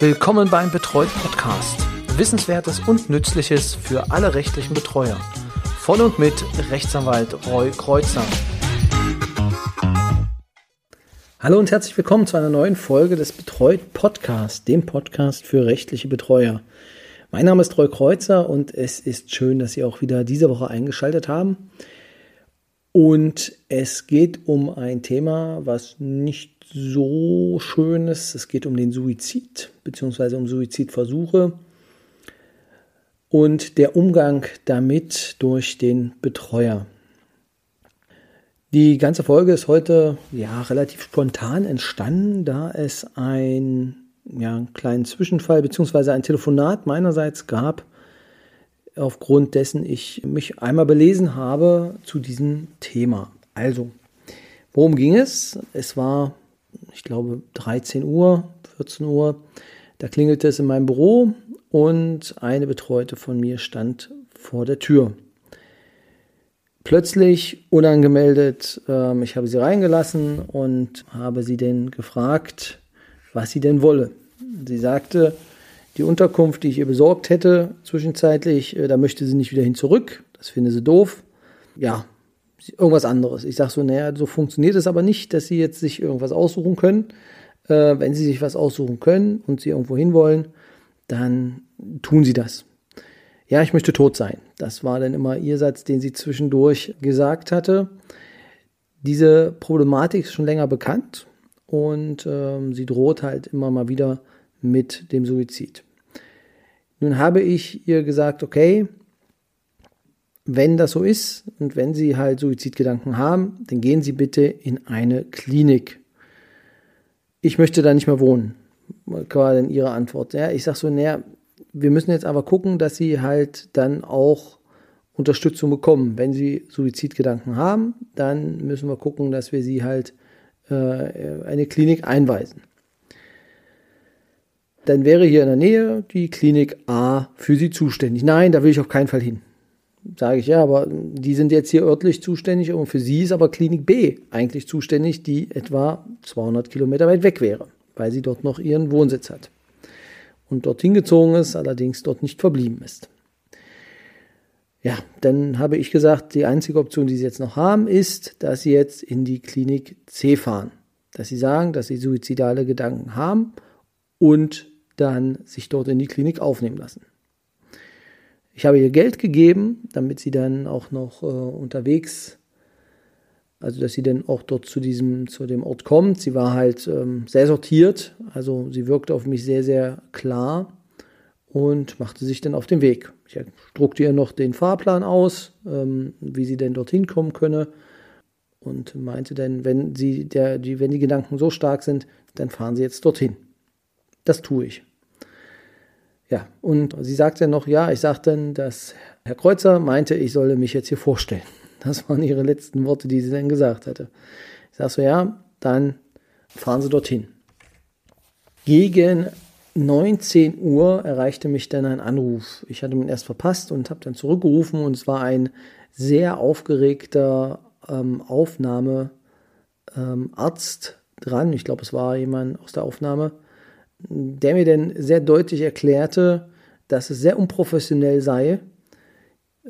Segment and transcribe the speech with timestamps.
[0.00, 1.86] Willkommen beim Betreut Podcast.
[2.16, 5.16] Wissenswertes und Nützliches für alle rechtlichen Betreuer.
[5.78, 6.34] Von und mit
[6.68, 8.24] Rechtsanwalt Roy Kreuzer.
[11.38, 16.08] Hallo und herzlich willkommen zu einer neuen Folge des Betreut Podcast, dem Podcast für rechtliche
[16.08, 16.60] Betreuer.
[17.30, 20.68] Mein Name ist Roy Kreuzer und es ist schön, dass Sie auch wieder diese Woche
[20.68, 21.70] eingeschaltet haben.
[22.90, 28.34] Und es geht um ein Thema, was nicht so schön ist.
[28.34, 30.36] Es geht um den Suizid bzw.
[30.36, 31.52] um Suizidversuche
[33.28, 36.86] und der Umgang damit durch den Betreuer.
[38.72, 43.94] Die ganze Folge ist heute ja relativ spontan entstanden, da es ein,
[44.24, 46.10] ja, einen kleinen Zwischenfall bzw.
[46.10, 47.84] ein Telefonat meinerseits gab,
[48.96, 53.30] aufgrund dessen ich mich einmal belesen habe zu diesem Thema.
[53.54, 53.90] Also,
[54.72, 55.58] worum ging es?
[55.72, 56.34] Es war
[56.92, 58.44] ich glaube, 13 Uhr,
[58.76, 59.36] 14 Uhr.
[59.98, 61.32] Da klingelte es in meinem Büro
[61.70, 65.12] und eine Betreute von mir stand vor der Tür.
[66.84, 72.78] Plötzlich, unangemeldet, äh, ich habe sie reingelassen und habe sie denn gefragt,
[73.32, 74.10] was sie denn wolle.
[74.68, 75.34] Sie sagte,
[75.96, 79.74] die Unterkunft, die ich ihr besorgt hätte, zwischenzeitlich, äh, da möchte sie nicht wieder hin
[79.74, 80.24] zurück.
[80.36, 81.22] Das finde sie doof.
[81.74, 82.04] Ja,
[82.70, 83.44] irgendwas anderes.
[83.44, 86.76] Ich sage so, naja, so funktioniert es aber nicht, dass sie jetzt sich irgendwas aussuchen
[86.76, 87.08] können.
[87.68, 90.48] Äh, wenn sie sich was aussuchen können und sie irgendwo hinwollen,
[91.08, 91.62] dann
[92.02, 92.64] tun sie das.
[93.46, 94.38] Ja, ich möchte tot sein.
[94.58, 97.90] Das war dann immer ihr Satz, den sie zwischendurch gesagt hatte.
[99.02, 101.26] Diese Problematik ist schon länger bekannt
[101.66, 104.22] und ähm, sie droht halt immer mal wieder
[104.62, 105.84] mit dem Suizid.
[107.00, 108.88] Nun habe ich ihr gesagt, okay,
[110.44, 114.86] wenn das so ist und wenn Sie halt Suizidgedanken haben, dann gehen Sie bitte in
[114.86, 116.00] eine Klinik.
[117.40, 118.54] Ich möchte da nicht mehr wohnen,
[119.06, 120.34] war dann Ihre Antwort.
[120.34, 121.22] Ja, ich sage so, naja,
[121.72, 124.58] wir müssen jetzt aber gucken, dass Sie halt dann auch
[125.14, 126.18] Unterstützung bekommen.
[126.18, 130.12] Wenn Sie Suizidgedanken haben, dann müssen wir gucken, dass wir Sie halt
[130.68, 132.62] äh, eine Klinik einweisen.
[134.84, 138.22] Dann wäre hier in der Nähe die Klinik A für Sie zuständig.
[138.22, 139.40] Nein, da will ich auf keinen Fall hin
[140.18, 143.50] sage ich ja, aber die sind jetzt hier örtlich zuständig und für sie ist aber
[143.50, 148.58] Klinik B eigentlich zuständig, die etwa 200 Kilometer weit weg wäre, weil sie dort noch
[148.58, 149.50] ihren Wohnsitz hat
[150.50, 153.08] und dorthin gezogen ist, allerdings dort nicht verblieben ist.
[154.82, 158.62] Ja, dann habe ich gesagt, die einzige Option, die sie jetzt noch haben, ist, dass
[158.62, 160.72] sie jetzt in die Klinik C fahren.
[161.14, 163.54] Dass sie sagen, dass sie suizidale Gedanken haben
[164.18, 164.66] und
[164.96, 167.00] dann sich dort in die Klinik aufnehmen lassen.
[168.54, 172.38] Ich habe ihr Geld gegeben, damit sie dann auch noch äh, unterwegs,
[173.58, 176.20] also dass sie dann auch dort zu diesem, zu dem Ort kommt.
[176.20, 180.76] Sie war halt ähm, sehr sortiert, also sie wirkte auf mich sehr, sehr klar
[181.46, 183.12] und machte sich dann auf den Weg.
[183.26, 183.38] Ich
[183.74, 187.68] druckte ihr noch den Fahrplan aus, ähm, wie sie denn dorthin kommen könne
[188.60, 192.76] und meinte dann, wenn sie der, die, wenn die Gedanken so stark sind, dann fahren
[192.76, 193.36] sie jetzt dorthin.
[194.24, 194.84] Das tue ich.
[196.30, 200.56] Ja, und sie sagte noch, ja, ich sagte dann, dass Herr Kreuzer meinte, ich solle
[200.56, 201.42] mich jetzt hier vorstellen.
[201.80, 204.08] Das waren ihre letzten Worte, die sie dann gesagt hatte.
[204.72, 205.96] Ich sag so, ja, dann
[206.48, 207.28] fahren Sie dorthin.
[208.64, 209.26] Gegen
[209.74, 212.64] 19 Uhr erreichte mich dann ein Anruf.
[212.70, 215.50] Ich hatte ihn erst verpasst und habe dann zurückgerufen und es war ein
[215.92, 219.10] sehr aufgeregter ähm, Aufnahmearzt
[219.96, 221.52] ähm, dran.
[221.52, 223.32] Ich glaube, es war jemand aus der Aufnahme
[223.98, 226.48] der mir dann sehr deutlich erklärte,
[226.88, 228.60] dass es sehr unprofessionell sei,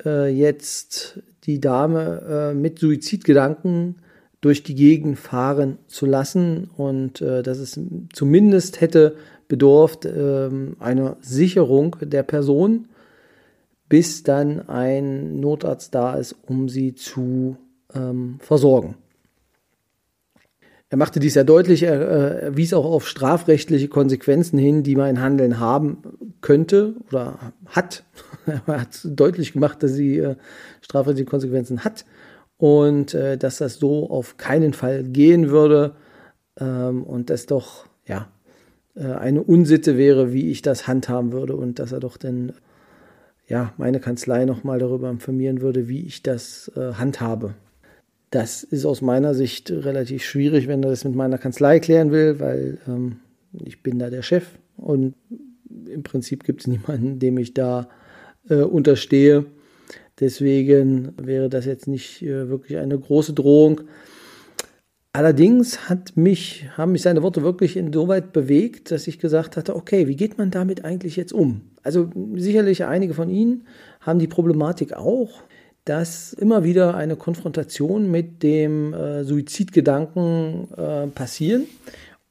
[0.05, 3.97] äh, jetzt die Dame äh, mit Suizidgedanken
[4.41, 7.81] durch die Gegend fahren zu lassen und äh, dass es
[8.13, 9.17] zumindest hätte
[9.49, 12.89] bedurft äh, einer Sicherung der Person,
[13.89, 17.57] bis dann ein Notarzt da ist, um sie zu
[17.95, 18.97] ähm, versorgen.
[20.94, 25.21] Er machte dies sehr deutlich, er äh, wies auch auf strafrechtliche Konsequenzen hin, die mein
[25.21, 28.04] Handeln haben könnte oder hat.
[28.47, 30.36] er hat deutlich gemacht, dass sie äh,
[30.83, 32.04] strafrechtliche Konsequenzen hat
[32.59, 35.97] und äh, dass das so auf keinen Fall gehen würde
[36.60, 38.28] ähm, und das doch ja
[38.95, 42.53] äh, eine Unsitte wäre, wie ich das handhaben würde und dass er doch dann
[43.48, 47.54] ja meine Kanzlei nochmal darüber informieren würde, wie ich das äh, handhabe.
[48.34, 52.41] Das ist aus meiner Sicht relativ schwierig, wenn er das mit meiner Kanzlei klären will,
[52.41, 53.21] weil ähm,
[53.53, 55.15] ich bin da der Chef und
[55.86, 57.89] im Prinzip gibt es niemanden, dem ich da
[58.48, 59.47] äh, unterstehe.
[60.19, 63.83] Deswegen wäre das jetzt nicht äh, wirklich eine große Drohung.
[65.13, 70.09] Allerdings hat mich, haben mich seine Worte wirklich insoweit bewegt, dass ich gesagt hatte, okay,
[70.09, 71.60] wie geht man damit eigentlich jetzt um?
[71.84, 73.69] Also sicherlich einige von Ihnen
[74.01, 75.45] haben die Problematik auch,
[75.84, 81.66] dass immer wieder eine Konfrontation mit dem äh, Suizidgedanken äh, passieren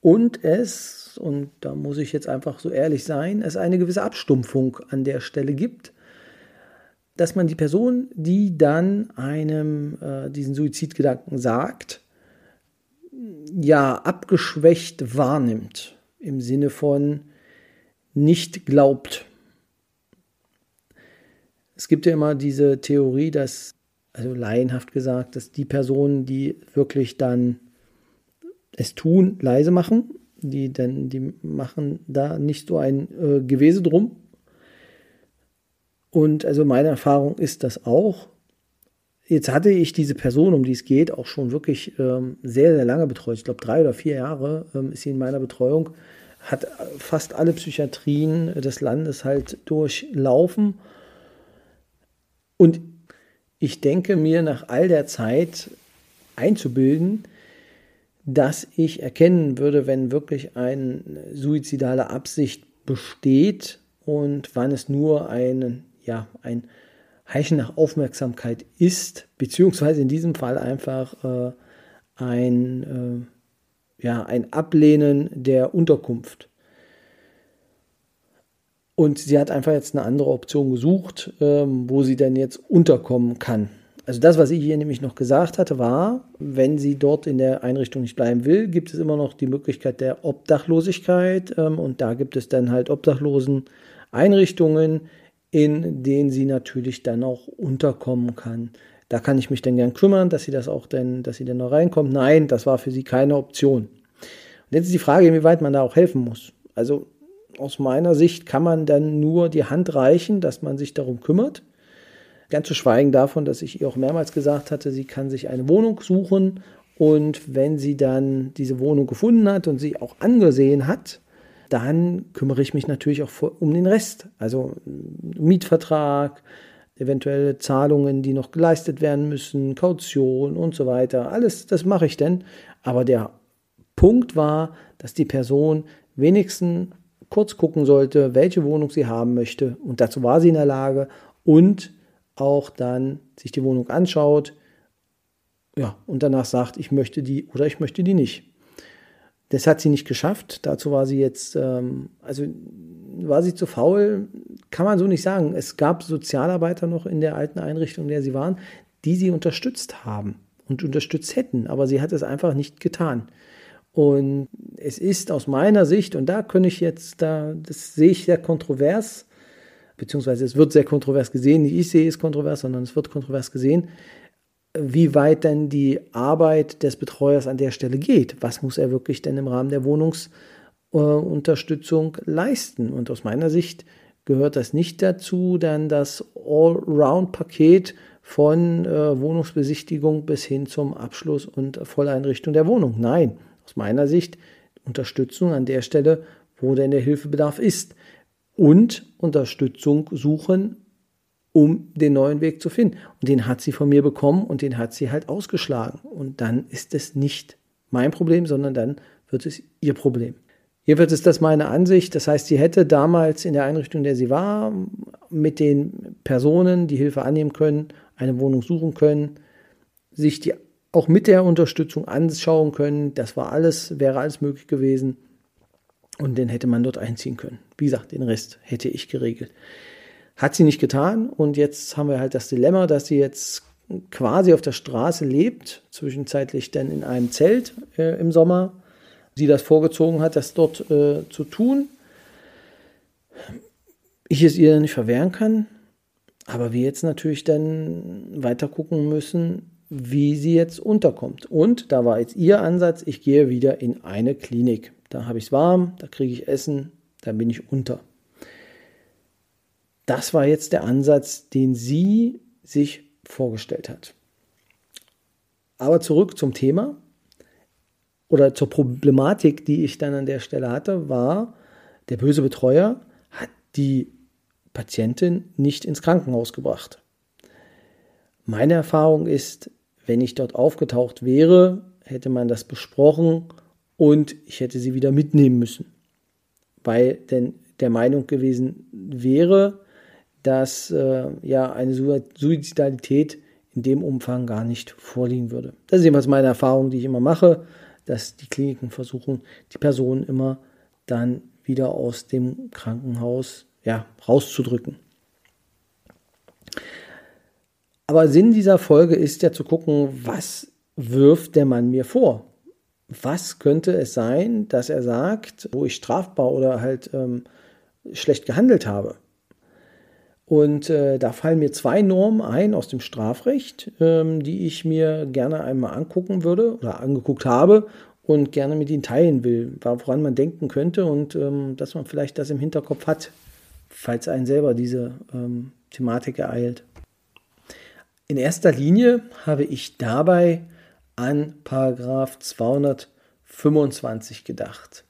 [0.02, 4.80] und es, und da muss ich jetzt einfach so ehrlich sein, es eine gewisse Abstumpfung
[4.90, 5.94] an der Stelle gibt,
[7.16, 12.02] dass man die Person, die dann einem äh, diesen Suizidgedanken sagt,
[13.54, 17.22] ja abgeschwächt wahrnimmt, im Sinne von
[18.14, 19.26] nicht glaubt.
[21.76, 23.76] Es gibt ja immer diese Theorie, dass,
[24.14, 27.60] also laienhaft gesagt, dass die Personen, die wirklich dann
[28.76, 34.18] es tun, leise machen, die dann, die machen da nicht so ein äh, Gewese drum.
[36.10, 38.30] Und also meine Erfahrung ist das auch.
[39.26, 42.86] Jetzt hatte ich diese Person, um die es geht, auch schon wirklich ähm, sehr, sehr
[42.86, 43.38] lange betreut.
[43.38, 45.92] Ich glaube, drei oder vier Jahre ähm, ist sie in meiner Betreuung.
[46.40, 46.68] Hat
[46.98, 50.76] fast alle Psychiatrien des Landes halt durchlaufen.
[52.64, 52.80] Und
[53.60, 55.70] ich denke mir nach all der Zeit
[56.38, 57.26] einzubilden,
[58.24, 65.84] dass ich erkennen würde, wenn wirklich eine suizidale Absicht besteht und wann es nur ein,
[66.06, 66.70] ja, ein
[67.28, 71.52] Heischen nach Aufmerksamkeit ist, beziehungsweise in diesem Fall einfach äh,
[72.16, 73.28] ein,
[74.00, 76.48] äh, ja, ein Ablehnen der Unterkunft.
[78.96, 83.40] Und sie hat einfach jetzt eine andere Option gesucht, ähm, wo sie denn jetzt unterkommen
[83.40, 83.70] kann.
[84.06, 87.64] Also das, was ich ihr nämlich noch gesagt hatte, war, wenn sie dort in der
[87.64, 91.58] Einrichtung nicht bleiben will, gibt es immer noch die Möglichkeit der Obdachlosigkeit.
[91.58, 93.66] Ähm, und da gibt es dann halt Obdachlosen
[94.12, 95.02] Einrichtungen,
[95.52, 98.72] in denen sie natürlich dann auch unterkommen kann.
[99.10, 101.58] Da kann ich mich dann gern kümmern, dass sie das auch denn, dass sie dann
[101.58, 102.12] noch reinkommt.
[102.12, 103.84] Nein, das war für sie keine Option.
[103.84, 103.90] Und
[104.72, 106.52] jetzt ist die Frage, inwieweit man da auch helfen muss.
[106.76, 107.08] Also
[107.58, 111.64] aus meiner Sicht kann man dann nur die Hand reichen, dass man sich darum kümmert.
[112.50, 115.68] Ganz zu schweigen davon, dass ich ihr auch mehrmals gesagt hatte, sie kann sich eine
[115.70, 116.62] Wohnung suchen
[116.98, 121.22] und wenn sie dann diese Wohnung gefunden hat und sie auch angesehen hat,
[121.70, 124.28] dann kümmere ich mich natürlich auch um den Rest.
[124.38, 126.44] Also Mietvertrag,
[126.96, 131.32] eventuelle Zahlungen, die noch geleistet werden müssen, Kaution und so weiter.
[131.32, 132.44] Alles, das mache ich denn.
[132.84, 133.32] Aber der
[133.96, 135.86] Punkt war, dass die Person
[136.16, 136.90] wenigstens
[137.34, 139.76] kurz gucken sollte, welche Wohnung sie haben möchte.
[139.84, 141.08] Und dazu war sie in der Lage
[141.44, 141.92] und
[142.36, 144.54] auch dann sich die Wohnung anschaut,
[145.76, 148.44] ja, und danach sagt, ich möchte die oder ich möchte die nicht.
[149.50, 150.68] Das hat sie nicht geschafft.
[150.68, 152.46] Dazu war sie jetzt, ähm, also
[153.18, 154.28] war sie zu faul,
[154.70, 155.56] kann man so nicht sagen.
[155.56, 158.60] Es gab Sozialarbeiter noch in der alten Einrichtung, in der sie waren,
[159.06, 160.36] die sie unterstützt haben
[160.68, 163.30] und unterstützt hätten, aber sie hat es einfach nicht getan.
[163.94, 168.26] Und es ist aus meiner Sicht, und da könnte ich jetzt, da, das sehe ich
[168.26, 169.28] sehr kontrovers,
[169.98, 173.52] beziehungsweise es wird sehr kontrovers gesehen, nicht ich sehe es kontrovers, sondern es wird kontrovers
[173.52, 173.90] gesehen,
[174.78, 178.38] wie weit denn die Arbeit des Betreuers an der Stelle geht.
[178.42, 182.92] Was muss er wirklich denn im Rahmen der Wohnungsunterstützung äh, leisten?
[182.92, 183.86] Und aus meiner Sicht
[184.26, 187.94] gehört das nicht dazu, dann das Allround-Paket
[188.24, 192.96] von äh, Wohnungsbesichtigung bis hin zum Abschluss und Volleinrichtung der Wohnung.
[192.98, 194.38] Nein, aus meiner Sicht
[194.86, 196.24] Unterstützung an der Stelle,
[196.58, 197.96] wo denn der Hilfebedarf ist.
[198.56, 200.78] Und Unterstützung suchen
[201.54, 202.98] um den neuen Weg zu finden.
[203.22, 206.00] Und den hat sie von mir bekommen und den hat sie halt ausgeschlagen.
[206.04, 207.58] Und dann ist es nicht
[207.92, 208.96] mein Problem, sondern dann
[209.30, 210.34] wird es ihr Problem.
[210.84, 212.16] Jedenfalls ist das meine Ansicht.
[212.16, 214.74] Das heißt, sie hätte damals in der Einrichtung, in der sie war,
[215.30, 219.36] mit den Personen, die Hilfe annehmen können, eine Wohnung suchen können,
[220.12, 220.54] sich die
[220.94, 223.14] auch mit der Unterstützung anschauen können.
[223.14, 225.18] Das war alles, wäre alles möglich gewesen.
[226.20, 227.60] Und den hätte man dort einziehen können.
[227.78, 229.52] Wie gesagt, den Rest hätte ich geregelt.
[230.38, 233.64] Hat sie nicht getan und jetzt haben wir halt das Dilemma, dass sie jetzt
[234.12, 238.74] quasi auf der Straße lebt, zwischenzeitlich dann in einem Zelt äh, im Sommer.
[239.36, 241.90] Sie das vorgezogen hat, das dort äh, zu tun.
[244.28, 245.66] Ich es ihr nicht verwehren kann,
[246.46, 251.46] aber wir jetzt natürlich dann weiter gucken müssen, wie sie jetzt unterkommt.
[251.46, 254.94] Und da war jetzt ihr Ansatz, ich gehe wieder in eine Klinik.
[255.10, 258.00] Da habe ich es warm, da kriege ich Essen, da bin ich unter.
[260.06, 264.16] Das war jetzt der Ansatz, den sie sich vorgestellt hat.
[265.78, 266.98] Aber zurück zum Thema
[268.28, 271.54] oder zur Problematik, die ich dann an der Stelle hatte, war,
[272.10, 274.12] der böse Betreuer hat die
[274.74, 277.02] Patientin nicht ins Krankenhaus gebracht.
[278.46, 279.72] Meine Erfahrung ist,
[280.06, 283.46] wenn ich dort aufgetaucht wäre, hätte man das besprochen
[283.98, 285.86] und ich hätte sie wieder mitnehmen müssen,
[286.84, 289.80] weil denn der Meinung gewesen wäre,
[290.44, 293.40] dass äh, ja eine Suizidalität
[293.74, 295.74] in dem Umfang gar nicht vorliegen würde.
[295.88, 297.66] Das ist jedenfalls meine Erfahrung, die ich immer mache,
[298.06, 299.42] dass die Kliniken versuchen,
[299.72, 300.60] die Personen immer
[301.06, 304.98] dann wieder aus dem Krankenhaus ja, rauszudrücken.
[308.08, 312.46] Aber Sinn dieser Folge ist ja zu gucken, was wirft der Mann mir vor?
[313.08, 317.44] Was könnte es sein, dass er sagt, wo ich strafbar oder halt ähm,
[318.12, 319.16] schlecht gehandelt habe?
[320.46, 325.26] Und äh, da fallen mir zwei Normen ein aus dem Strafrecht, ähm, die ich mir
[325.26, 327.88] gerne einmal angucken würde oder angeguckt habe
[328.24, 332.38] und gerne mit Ihnen teilen will, woran man denken könnte und ähm, dass man vielleicht
[332.38, 333.32] das im Hinterkopf hat,
[333.90, 336.84] falls einen selber diese ähm, Thematik ereilt.
[338.28, 340.62] In erster Linie habe ich dabei
[341.16, 345.04] an Paragraph 225 gedacht.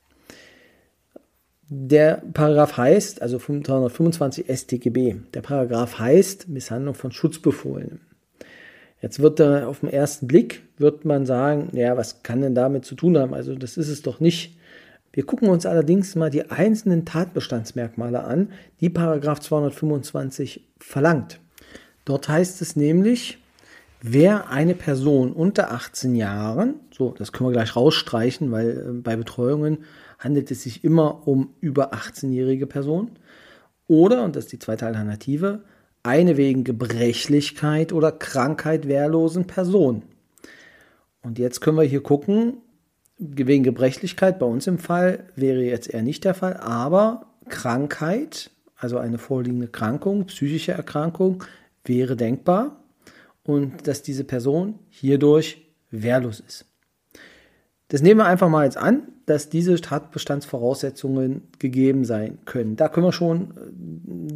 [1.70, 8.02] Der Paragraph heißt, also 325 StGB, der Paragraph heißt Misshandlung von Schutzbefohlenen.
[9.02, 12.86] Jetzt wird da auf den ersten Blick, wird man sagen, ja, was kann denn damit
[12.86, 13.34] zu tun haben?
[13.34, 14.58] Also das ist es doch nicht.
[15.12, 18.52] Wir gucken uns allerdings mal die einzelnen Tatbestandsmerkmale an,
[18.82, 21.40] die Paragraph 225 verlangt.
[22.06, 23.40] Dort heißt es nämlich,
[24.02, 29.16] wer eine Person unter 18 Jahren, so, das können wir gleich rausstreichen, weil äh, bei
[29.16, 29.80] Betreuungen
[30.20, 33.12] handelt es sich immer um über 18-jährige Personen.
[33.88, 35.64] Oder, und das ist die zweite Alternative,
[36.04, 40.04] eine wegen Gebrechlichkeit oder Krankheit wehrlosen Person.
[41.22, 42.58] Und jetzt können wir hier gucken,
[43.18, 48.98] wegen Gebrechlichkeit bei uns im Fall wäre jetzt eher nicht der Fall, aber Krankheit, also
[48.98, 51.44] eine vorliegende Krankung, psychische Erkrankung,
[51.86, 52.84] wäre denkbar
[53.44, 56.66] und dass diese Person hierdurch wehrlos ist.
[57.90, 62.76] Das nehmen wir einfach mal jetzt an, dass diese Tatbestandsvoraussetzungen gegeben sein können.
[62.76, 63.54] Da können wir schon äh,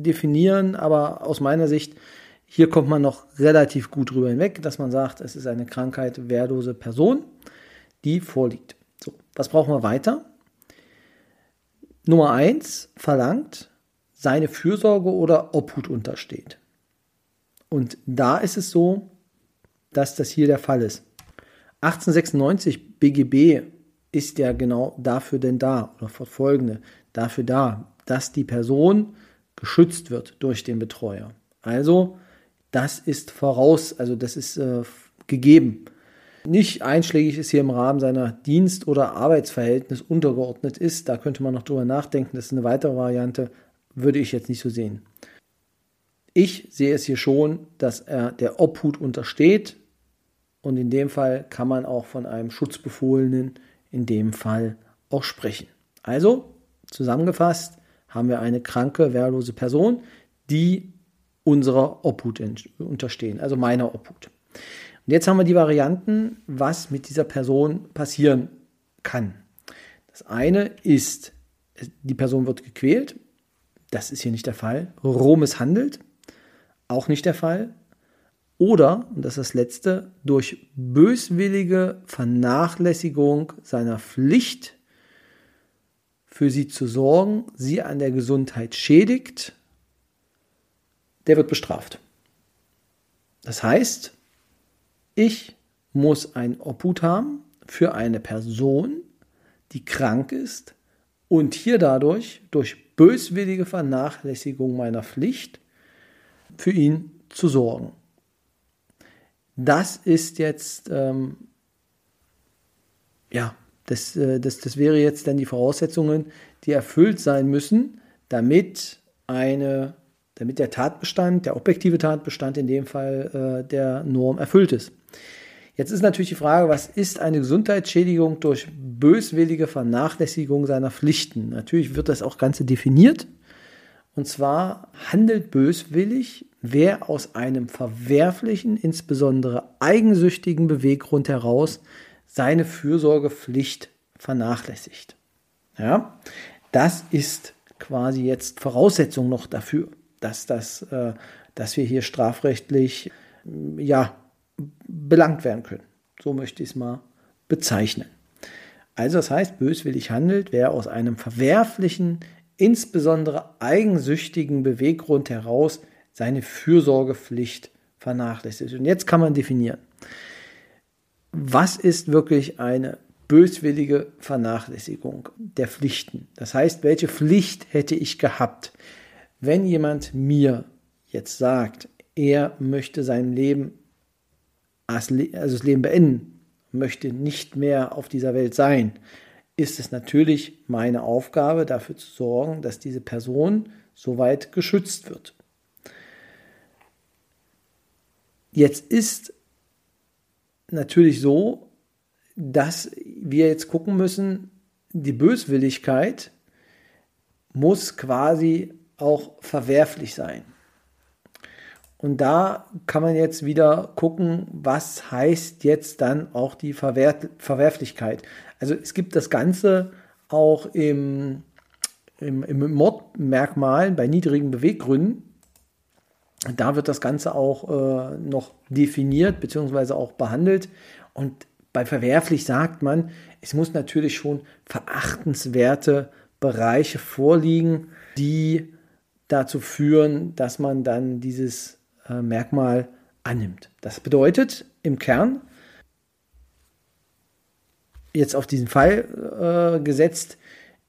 [0.03, 1.95] definieren, aber aus meiner Sicht,
[2.45, 6.29] hier kommt man noch relativ gut drüber hinweg, dass man sagt, es ist eine Krankheit
[6.29, 7.23] wehrlose Person,
[8.05, 8.75] die vorliegt.
[9.03, 10.25] So, was brauchen wir weiter?
[12.05, 13.69] Nummer eins verlangt,
[14.13, 16.57] seine Fürsorge oder Obhut untersteht.
[17.69, 19.11] Und da ist es so,
[19.91, 21.03] dass das hier der Fall ist.
[21.81, 23.61] 1896 BGB
[24.11, 26.81] ist ja genau dafür denn da oder folgende
[27.13, 29.15] dafür da, dass die Person
[29.55, 31.31] geschützt wird durch den Betreuer.
[31.61, 32.17] Also
[32.71, 34.83] das ist voraus, also das ist äh,
[35.27, 35.85] gegeben.
[36.45, 41.09] Nicht einschlägig ist hier im Rahmen seiner Dienst- oder Arbeitsverhältnis untergeordnet ist.
[41.09, 42.37] Da könnte man noch drüber nachdenken.
[42.37, 43.51] Das ist eine weitere Variante,
[43.95, 45.01] würde ich jetzt nicht so sehen.
[46.39, 49.75] Ich sehe es hier schon, dass er der Obhut untersteht,
[50.61, 53.55] und in dem Fall kann man auch von einem Schutzbefohlenen
[53.89, 54.77] in dem Fall
[55.09, 55.67] auch sprechen.
[56.03, 56.53] Also,
[56.91, 60.03] zusammengefasst, haben wir eine kranke, wehrlose Person,
[60.51, 60.93] die
[61.43, 62.39] unserer Obhut
[62.77, 64.29] unterstehen, also meiner Obhut.
[65.07, 68.49] Und jetzt haben wir die Varianten, was mit dieser Person passieren
[69.01, 69.33] kann.
[70.05, 71.33] Das eine ist,
[72.03, 73.19] die Person wird gequält.
[73.89, 74.93] Das ist hier nicht der Fall.
[75.03, 75.99] Roh misshandelt.
[76.87, 77.73] Auch nicht der Fall.
[78.57, 84.73] Oder, und das ist das letzte, durch böswillige Vernachlässigung seiner Pflicht
[86.25, 89.53] für sie zu sorgen, sie an der Gesundheit schädigt,
[91.27, 91.99] der wird bestraft.
[93.43, 94.13] Das heißt,
[95.15, 95.55] ich
[95.93, 99.01] muss ein Obhut haben für eine Person,
[99.71, 100.75] die krank ist
[101.27, 105.59] und hier dadurch durch böswillige Vernachlässigung meiner Pflicht
[106.57, 107.91] für ihn zu sorgen.
[109.55, 111.35] Das ist jetzt, ähm,
[113.31, 113.55] ja,
[113.87, 116.27] das, äh, das, das wäre jetzt dann die Voraussetzungen,
[116.63, 117.99] die erfüllt sein müssen,
[118.29, 119.95] damit eine,
[120.35, 124.91] damit der Tatbestand, der objektive Tatbestand in dem Fall äh, der Norm erfüllt ist.
[125.75, 131.49] Jetzt ist natürlich die Frage, was ist eine Gesundheitsschädigung durch böswillige Vernachlässigung seiner Pflichten?
[131.49, 133.27] Natürlich wird das auch Ganze definiert.
[134.17, 141.79] Und zwar handelt böswillig wer aus einem verwerflichen, insbesondere eigensüchtigen Beweggrund heraus
[142.25, 145.15] seine Fürsorgepflicht vernachlässigt.
[145.77, 146.19] Ja,
[146.71, 151.13] das ist quasi jetzt Voraussetzung noch dafür, dass das, äh,
[151.53, 153.11] dass wir hier strafrechtlich
[153.77, 154.15] ja
[154.87, 155.83] belangt werden können.
[156.21, 157.01] So möchte ich es mal
[157.47, 158.07] bezeichnen.
[158.95, 162.19] Also das heißt, böswillig handelt, wer aus einem verwerflichen,
[162.57, 165.81] insbesondere eigensüchtigen Beweggrund heraus
[166.13, 168.73] seine Fürsorgepflicht vernachlässigt.
[168.73, 169.79] Und jetzt kann man definieren.
[171.31, 172.97] was ist wirklich eine
[173.27, 176.27] böswillige Vernachlässigung der Pflichten?
[176.35, 178.71] Das heißt, welche Pflicht hätte ich gehabt,
[179.39, 180.63] wenn jemand mir
[181.05, 183.73] jetzt sagt, er möchte sein Leben,
[184.87, 186.39] also das Leben beenden,
[186.71, 188.93] möchte nicht mehr auf dieser Welt sein,
[189.57, 195.35] ist es natürlich meine Aufgabe, dafür zu sorgen, dass diese Person soweit geschützt wird.
[198.51, 199.33] Jetzt ist
[200.69, 201.69] natürlich so,
[202.35, 204.51] dass wir jetzt gucken müssen,
[204.93, 206.31] die Böswilligkeit
[207.53, 210.43] muss quasi auch verwerflich sein.
[212.07, 218.23] Und da kann man jetzt wieder gucken, was heißt jetzt dann auch die Verwer Verwerflichkeit.
[218.61, 219.91] Also es gibt das Ganze
[220.29, 221.43] auch im,
[222.17, 225.33] im, im Mordmerkmal bei niedrigen Beweggründen.
[226.55, 229.91] Da wird das Ganze auch äh, noch definiert bzw.
[229.91, 230.69] auch behandelt.
[231.13, 233.09] Und bei verwerflich sagt man,
[233.41, 236.07] es muss natürlich schon verachtenswerte
[236.39, 238.73] Bereiche vorliegen, die
[239.27, 241.76] dazu führen, dass man dann dieses
[242.09, 242.89] äh, Merkmal
[243.23, 243.69] annimmt.
[243.81, 245.41] Das bedeutet im Kern,
[248.13, 250.37] jetzt auf diesen Fall äh, gesetzt,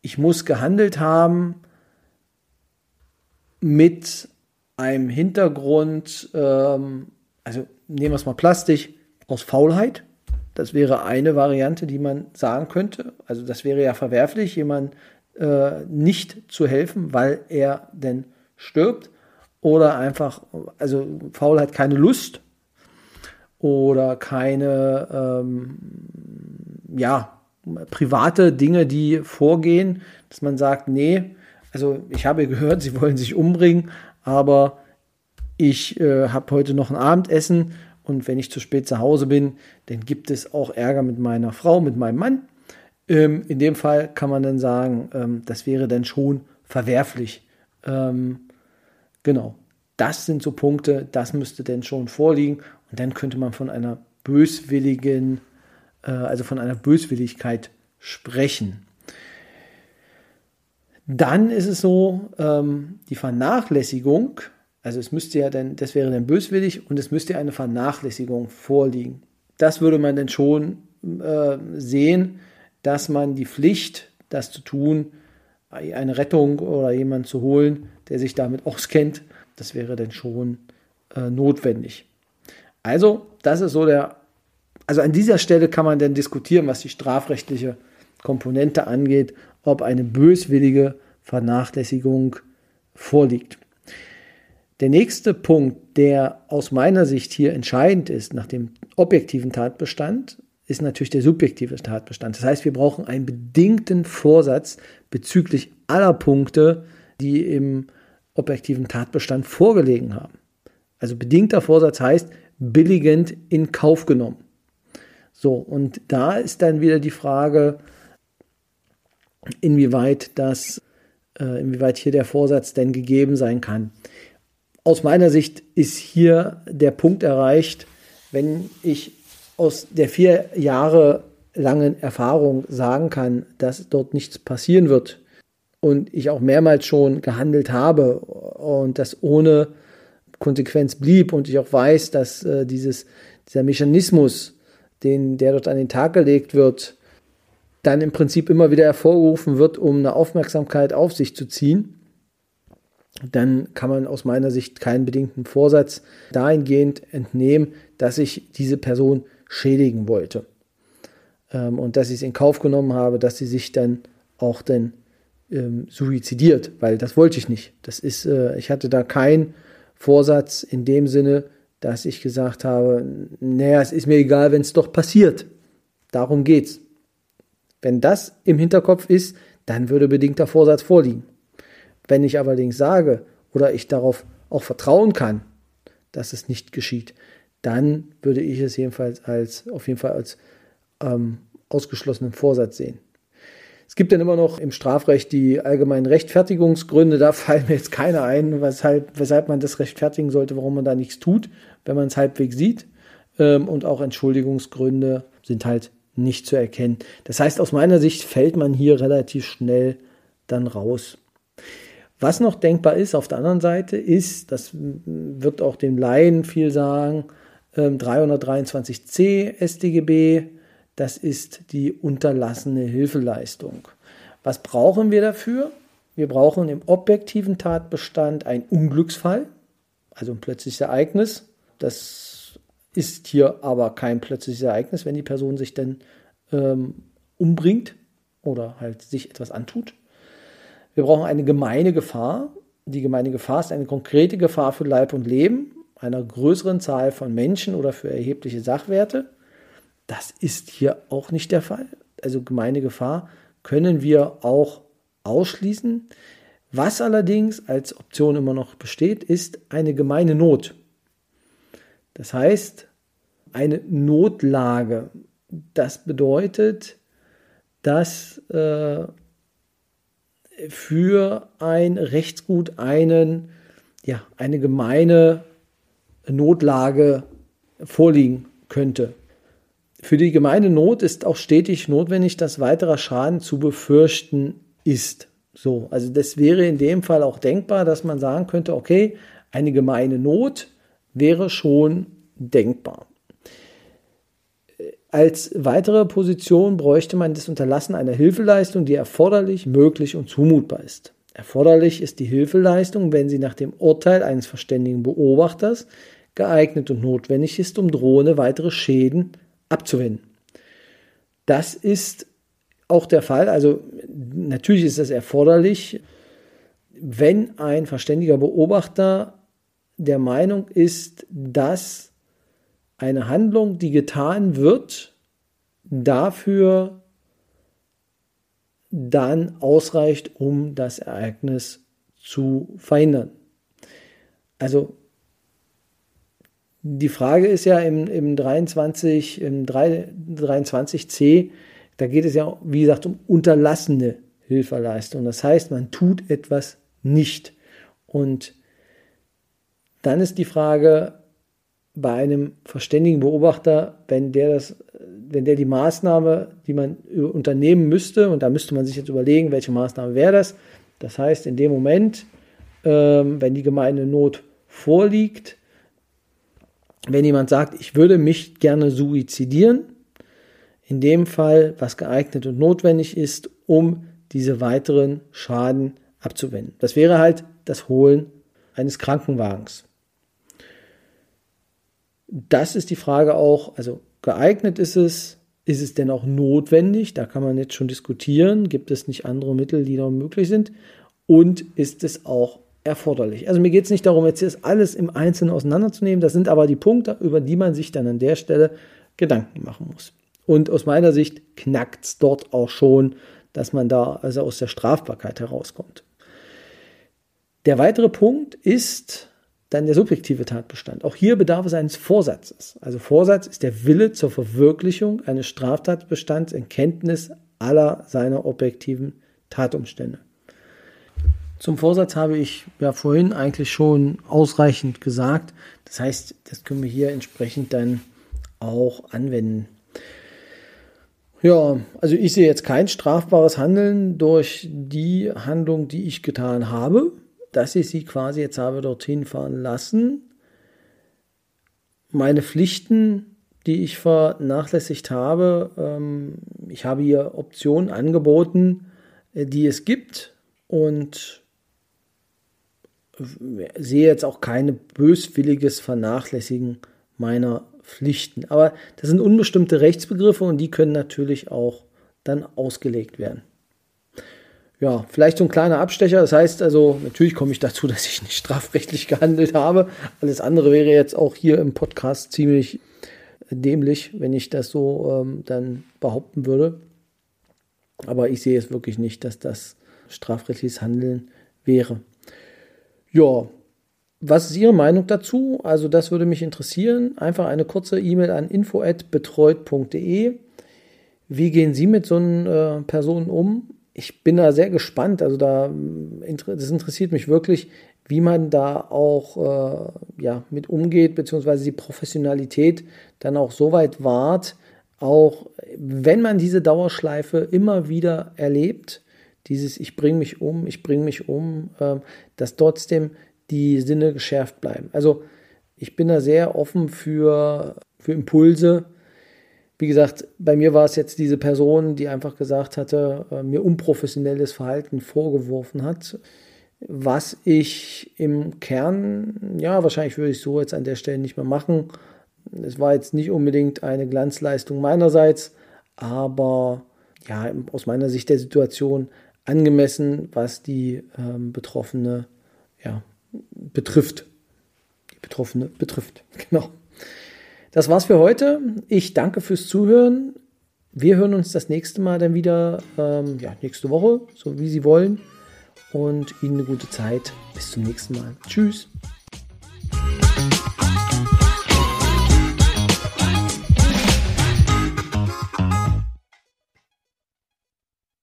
[0.01, 1.57] ich muss gehandelt haben
[3.61, 4.29] mit
[4.77, 7.09] einem Hintergrund, ähm,
[7.45, 8.91] also nehmen wir es mal plastisch,
[9.27, 10.05] aus Faulheit.
[10.55, 13.13] Das wäre eine Variante, die man sagen könnte.
[13.27, 14.95] Also das wäre ja verwerflich, jemand
[15.39, 18.25] äh, nicht zu helfen, weil er denn
[18.57, 19.11] stirbt.
[19.61, 20.43] Oder einfach,
[20.79, 22.41] also Faulheit keine Lust
[23.59, 25.79] oder keine ähm,
[26.97, 27.41] ja,
[27.91, 31.35] private Dinge, die vorgehen, dass man sagt, nee,
[31.73, 33.91] also ich habe gehört, sie wollen sich umbringen,
[34.23, 34.79] aber
[35.57, 37.73] ich äh, habe heute noch ein Abendessen
[38.05, 41.53] und wenn ich zu spät zu Hause bin, dann gibt es auch Ärger mit meiner
[41.53, 42.43] Frau, mit meinem Mann.
[43.09, 47.47] Ähm, in dem Fall kann man dann sagen, ähm, das wäre dann schon verwerflich.
[47.85, 48.48] Ähm,
[49.23, 49.57] genau,
[49.97, 52.59] das sind so Punkte, das müsste denn schon vorliegen
[52.91, 55.41] und dann könnte man von einer böswilligen
[56.03, 58.85] äh, also von einer Böswilligkeit sprechen.
[61.07, 64.41] Dann ist es so, ähm, die Vernachlässigung,
[64.83, 69.23] also es müsste ja dann, das wäre dann böswillig und es müsste eine Vernachlässigung vorliegen.
[69.57, 72.41] Das würde man dann schon äh, sehen,
[72.83, 75.13] dass man die Pflicht, das zu tun,
[75.71, 79.23] eine Rettung oder jemanden zu holen, der sich damit auskennt,
[79.57, 80.59] das wäre dann schon
[81.15, 82.07] äh, notwendig.
[82.83, 84.17] Also, das ist so der
[84.89, 87.77] also an dieser Stelle kann man dann diskutieren, was die strafrechtliche
[88.23, 92.37] Komponente angeht, ob eine böswillige Vernachlässigung
[92.95, 93.59] vorliegt.
[94.81, 100.83] Der nächste Punkt, der aus meiner Sicht hier entscheidend ist, nach dem objektiven Tatbestand, ist
[100.83, 102.37] natürlich der subjektive Tatbestand.
[102.37, 104.77] Das heißt, wir brauchen einen bedingten Vorsatz
[105.11, 106.85] bezüglich aller Punkte,
[107.21, 107.87] die im
[108.35, 110.35] objektiven Tatbestand vorgelegen haben.
[110.99, 112.29] Also bedingter Vorsatz heißt
[112.59, 114.45] billigend in Kauf genommen.
[115.33, 117.79] So, und da ist dann wieder die Frage,
[119.63, 120.83] inwieweit das,
[121.41, 123.91] äh, inwieweit hier der Vorsatz denn gegeben sein kann.
[124.85, 127.87] Aus meiner Sicht ist hier der Punkt erreicht,
[128.33, 129.13] wenn ich
[129.59, 135.21] aus der vier Jahre langen Erfahrung sagen kann, dass dort nichts passieren wird
[135.81, 139.69] und ich auch mehrmals schon gehandelt habe und das ohne
[140.39, 143.07] Konsequenz blieb und ich auch weiß, dass äh, dieses,
[143.49, 144.55] dieser Mechanismus
[145.03, 146.97] den, der dort an den Tag gelegt wird,
[147.83, 151.95] dann im Prinzip immer wieder hervorgerufen wird, um eine Aufmerksamkeit auf sich zu ziehen,
[153.33, 159.25] dann kann man aus meiner Sicht keinen bedingten Vorsatz dahingehend entnehmen, dass ich diese Person
[159.49, 160.47] schädigen wollte.
[161.53, 164.01] Ähm, und dass ich es in Kauf genommen habe, dass sie sich dann
[164.37, 164.93] auch dann
[165.51, 167.73] ähm, suizidiert, weil das wollte ich nicht.
[167.83, 169.55] Das ist, äh, ich hatte da keinen
[169.95, 171.45] Vorsatz in dem Sinne,
[171.81, 175.47] dass ich gesagt habe, naja, es ist mir egal, wenn es doch passiert.
[176.11, 176.81] Darum geht's.
[177.81, 181.25] Wenn das im Hinterkopf ist, dann würde bedingter Vorsatz vorliegen.
[182.09, 185.43] Wenn ich allerdings sage oder ich darauf auch vertrauen kann,
[186.11, 187.15] dass es nicht geschieht,
[187.63, 190.39] dann würde ich es jedenfalls als auf jeden Fall als
[191.03, 192.99] ähm, ausgeschlossenen Vorsatz sehen.
[193.89, 197.17] Es gibt dann immer noch im Strafrecht die allgemeinen Rechtfertigungsgründe.
[197.17, 200.95] Da fallen mir jetzt keine ein, weshalb, weshalb man das rechtfertigen sollte, warum man da
[200.95, 201.49] nichts tut,
[201.85, 202.87] wenn man es halbwegs sieht.
[203.39, 206.99] Ähm, und auch Entschuldigungsgründe sind halt nicht zu erkennen.
[207.25, 209.97] Das heißt, aus meiner Sicht fällt man hier relativ schnell
[210.49, 211.17] dann raus.
[212.21, 216.71] Was noch denkbar ist auf der anderen Seite, ist, das wird auch dem Laien viel
[216.71, 217.27] sagen,
[217.87, 220.49] 323c StGB,
[220.97, 223.89] das ist die unterlassene Hilfeleistung.
[224.43, 225.71] Was brauchen wir dafür?
[226.17, 229.47] Wir brauchen im objektiven Tatbestand einen Unglücksfall,
[230.11, 231.49] also ein plötzliches Ereignis.
[231.79, 232.59] Das
[232.95, 235.99] ist hier aber kein plötzliches Ereignis, wenn die Person sich dann
[236.53, 236.95] ähm,
[237.37, 237.95] umbringt
[238.43, 239.95] oder halt sich etwas antut.
[240.95, 242.53] Wir brauchen eine gemeine Gefahr.
[242.87, 247.35] Die gemeine Gefahr ist eine konkrete Gefahr für Leib und Leben einer größeren Zahl von
[247.35, 249.31] Menschen oder für erhebliche Sachwerte.
[250.07, 251.87] Das ist hier auch nicht der Fall.
[252.23, 253.29] Also gemeine Gefahr
[253.63, 254.83] können wir auch
[255.25, 256.09] ausschließen.
[256.73, 260.75] Was allerdings als Option immer noch besteht, ist eine gemeine Not.
[262.15, 262.89] Das heißt,
[263.53, 265.11] eine Notlage.
[265.75, 266.97] Das bedeutet,
[267.83, 269.07] dass äh,
[270.69, 273.51] für ein Rechtsgut einen,
[274.05, 275.45] ja, eine gemeine
[276.33, 277.25] Notlage
[277.83, 279.15] vorliegen könnte.
[280.01, 285.29] Für die gemeine Not ist auch stetig notwendig, dass weiterer Schaden zu befürchten ist.
[285.55, 289.17] So, also das wäre in dem Fall auch denkbar, dass man sagen könnte, okay,
[289.51, 290.69] eine gemeine Not
[291.15, 293.07] wäre schon denkbar.
[295.11, 301.15] Als weitere Position bräuchte man das Unterlassen einer Hilfeleistung, die erforderlich, möglich und zumutbar ist.
[301.33, 305.87] Erforderlich ist die Hilfeleistung, wenn sie nach dem Urteil eines verständigen Beobachters
[306.39, 309.33] geeignet und notwendig ist, um drohende weitere Schäden
[309.69, 310.23] abzuwenden.
[311.45, 312.27] Das ist
[312.87, 313.49] auch der Fall.
[313.49, 316.01] Also natürlich ist es erforderlich,
[316.91, 319.43] wenn ein verständiger Beobachter
[319.97, 322.13] der Meinung ist, dass
[322.97, 325.15] eine Handlung, die getan wird,
[325.85, 327.03] dafür
[328.91, 331.85] dann ausreicht, um das Ereignis
[332.17, 333.33] zu verhindern.
[334.59, 334.98] Also
[336.97, 341.51] die Frage ist ja im, im 23, im 3, 23c,
[341.99, 345.25] da geht es ja, wie gesagt, um unterlassene Hilfeleistung.
[345.25, 347.53] Das heißt, man tut etwas nicht.
[348.07, 348.55] Und
[350.03, 351.15] dann ist die Frage,
[351.95, 354.77] bei einem verständigen Beobachter, wenn der das,
[355.29, 356.97] wenn der die Maßnahme, die man
[357.33, 360.55] unternehmen müsste, und da müsste man sich jetzt überlegen, welche Maßnahme wäre das.
[361.01, 362.25] Das heißt, in dem Moment,
[362.85, 365.59] ähm, wenn die gemeine Not vorliegt,
[367.13, 369.85] wenn jemand sagt, ich würde mich gerne suizidieren,
[370.87, 376.75] in dem Fall, was geeignet und notwendig ist, um diese weiteren Schaden abzuwenden.
[376.79, 378.27] Das wäre halt das Holen
[378.75, 379.85] eines Krankenwagens.
[382.27, 387.15] Das ist die Frage auch, also geeignet ist es, ist es denn auch notwendig?
[387.15, 388.69] Da kann man jetzt schon diskutieren.
[388.69, 390.73] Gibt es nicht andere Mittel, die noch möglich sind?
[391.27, 393.49] Und ist es auch erforderlich?
[393.49, 396.21] Also mir geht es nicht darum, jetzt das alles im Einzelnen auseinanderzunehmen.
[396.21, 398.73] Das sind aber die Punkte, über die man sich dann an der Stelle
[399.17, 400.13] Gedanken machen muss.
[400.47, 403.17] Und aus meiner Sicht knackt es dort auch schon,
[403.53, 406.05] dass man da also aus der Strafbarkeit herauskommt.
[407.67, 409.29] Der weitere Punkt ist,
[409.71, 411.05] dann der subjektive Tatbestand.
[411.05, 412.79] Auch hier bedarf es eines Vorsatzes.
[412.81, 419.21] Also Vorsatz ist der Wille zur Verwirklichung eines Straftatbestands in Kenntnis aller seiner objektiven
[419.51, 420.21] Tatumstände.
[421.59, 425.53] Zum Vorsatz habe ich ja vorhin eigentlich schon ausreichend gesagt.
[425.85, 428.01] Das heißt, das können wir hier entsprechend dann
[428.61, 429.69] auch anwenden.
[431.43, 437.13] Ja, also ich sehe jetzt kein strafbares Handeln durch die Handlung, die ich getan habe
[437.53, 440.23] dass ich sie quasi jetzt habe dorthin fahren lassen.
[442.11, 446.37] Meine Pflichten, die ich vernachlässigt habe, ähm,
[446.69, 448.87] ich habe hier Optionen angeboten,
[449.35, 450.35] äh, die es gibt
[450.67, 451.43] und
[453.77, 456.79] sehe jetzt auch keine böswilliges Vernachlässigen
[457.17, 458.45] meiner Pflichten.
[458.49, 461.85] Aber das sind unbestimmte Rechtsbegriffe und die können natürlich auch
[462.25, 463.43] dann ausgelegt werden
[464.81, 466.21] ja, vielleicht so ein kleiner Abstecher.
[466.21, 469.89] Das heißt also, natürlich komme ich dazu, dass ich nicht strafrechtlich gehandelt habe.
[470.21, 472.81] Alles andere wäre jetzt auch hier im Podcast ziemlich
[473.51, 476.81] dämlich, wenn ich das so ähm, dann behaupten würde.
[478.07, 479.77] Aber ich sehe es wirklich nicht, dass das
[480.09, 481.31] strafrechtliches Handeln
[481.65, 482.01] wäre.
[483.13, 483.47] Ja,
[484.21, 485.61] was ist Ihre Meinung dazu?
[485.63, 487.17] Also das würde mich interessieren.
[487.19, 490.39] Einfach eine kurze E-Mail an info@betreut.de.
[491.29, 493.69] Wie gehen Sie mit so einer äh, Person um?
[493.99, 495.23] ich bin da sehr gespannt.
[495.23, 495.69] Also da
[496.47, 497.69] das interessiert mich wirklich,
[498.07, 502.85] wie man da auch äh, ja, mit umgeht, beziehungsweise die Professionalität
[503.19, 504.55] dann auch so weit wahrt,
[505.01, 509.03] auch wenn man diese Dauerschleife immer wieder erlebt,
[509.49, 511.97] dieses Ich bringe mich um, ich bringe mich um, äh,
[512.37, 513.13] dass trotzdem
[513.51, 514.91] die Sinne geschärft bleiben.
[514.93, 515.23] Also
[515.77, 518.87] ich bin da sehr offen für, für Impulse.
[519.79, 523.65] Wie gesagt, bei mir war es jetzt diese Person, die einfach gesagt hatte, äh, mir
[523.65, 526.19] unprofessionelles Verhalten vorgeworfen hat,
[526.81, 531.47] was ich im Kern, ja, wahrscheinlich würde ich so jetzt an der Stelle nicht mehr
[531.47, 531.89] machen.
[532.63, 535.55] Es war jetzt nicht unbedingt eine Glanzleistung meinerseits,
[535.97, 536.83] aber
[537.29, 539.09] ja, aus meiner Sicht der Situation
[539.49, 542.27] angemessen, was die ähm, Betroffene
[542.85, 543.03] ja,
[543.51, 544.27] betrifft.
[545.13, 546.71] Die Betroffene betrifft, genau.
[547.71, 548.61] Das war's für heute.
[548.89, 550.35] Ich danke fürs Zuhören.
[550.93, 554.85] Wir hören uns das nächste Mal dann wieder, ähm, ja, nächste Woche, so wie Sie
[554.85, 555.21] wollen.
[555.93, 557.33] Und Ihnen eine gute Zeit.
[557.55, 558.37] Bis zum nächsten Mal.
[558.47, 558.89] Tschüss.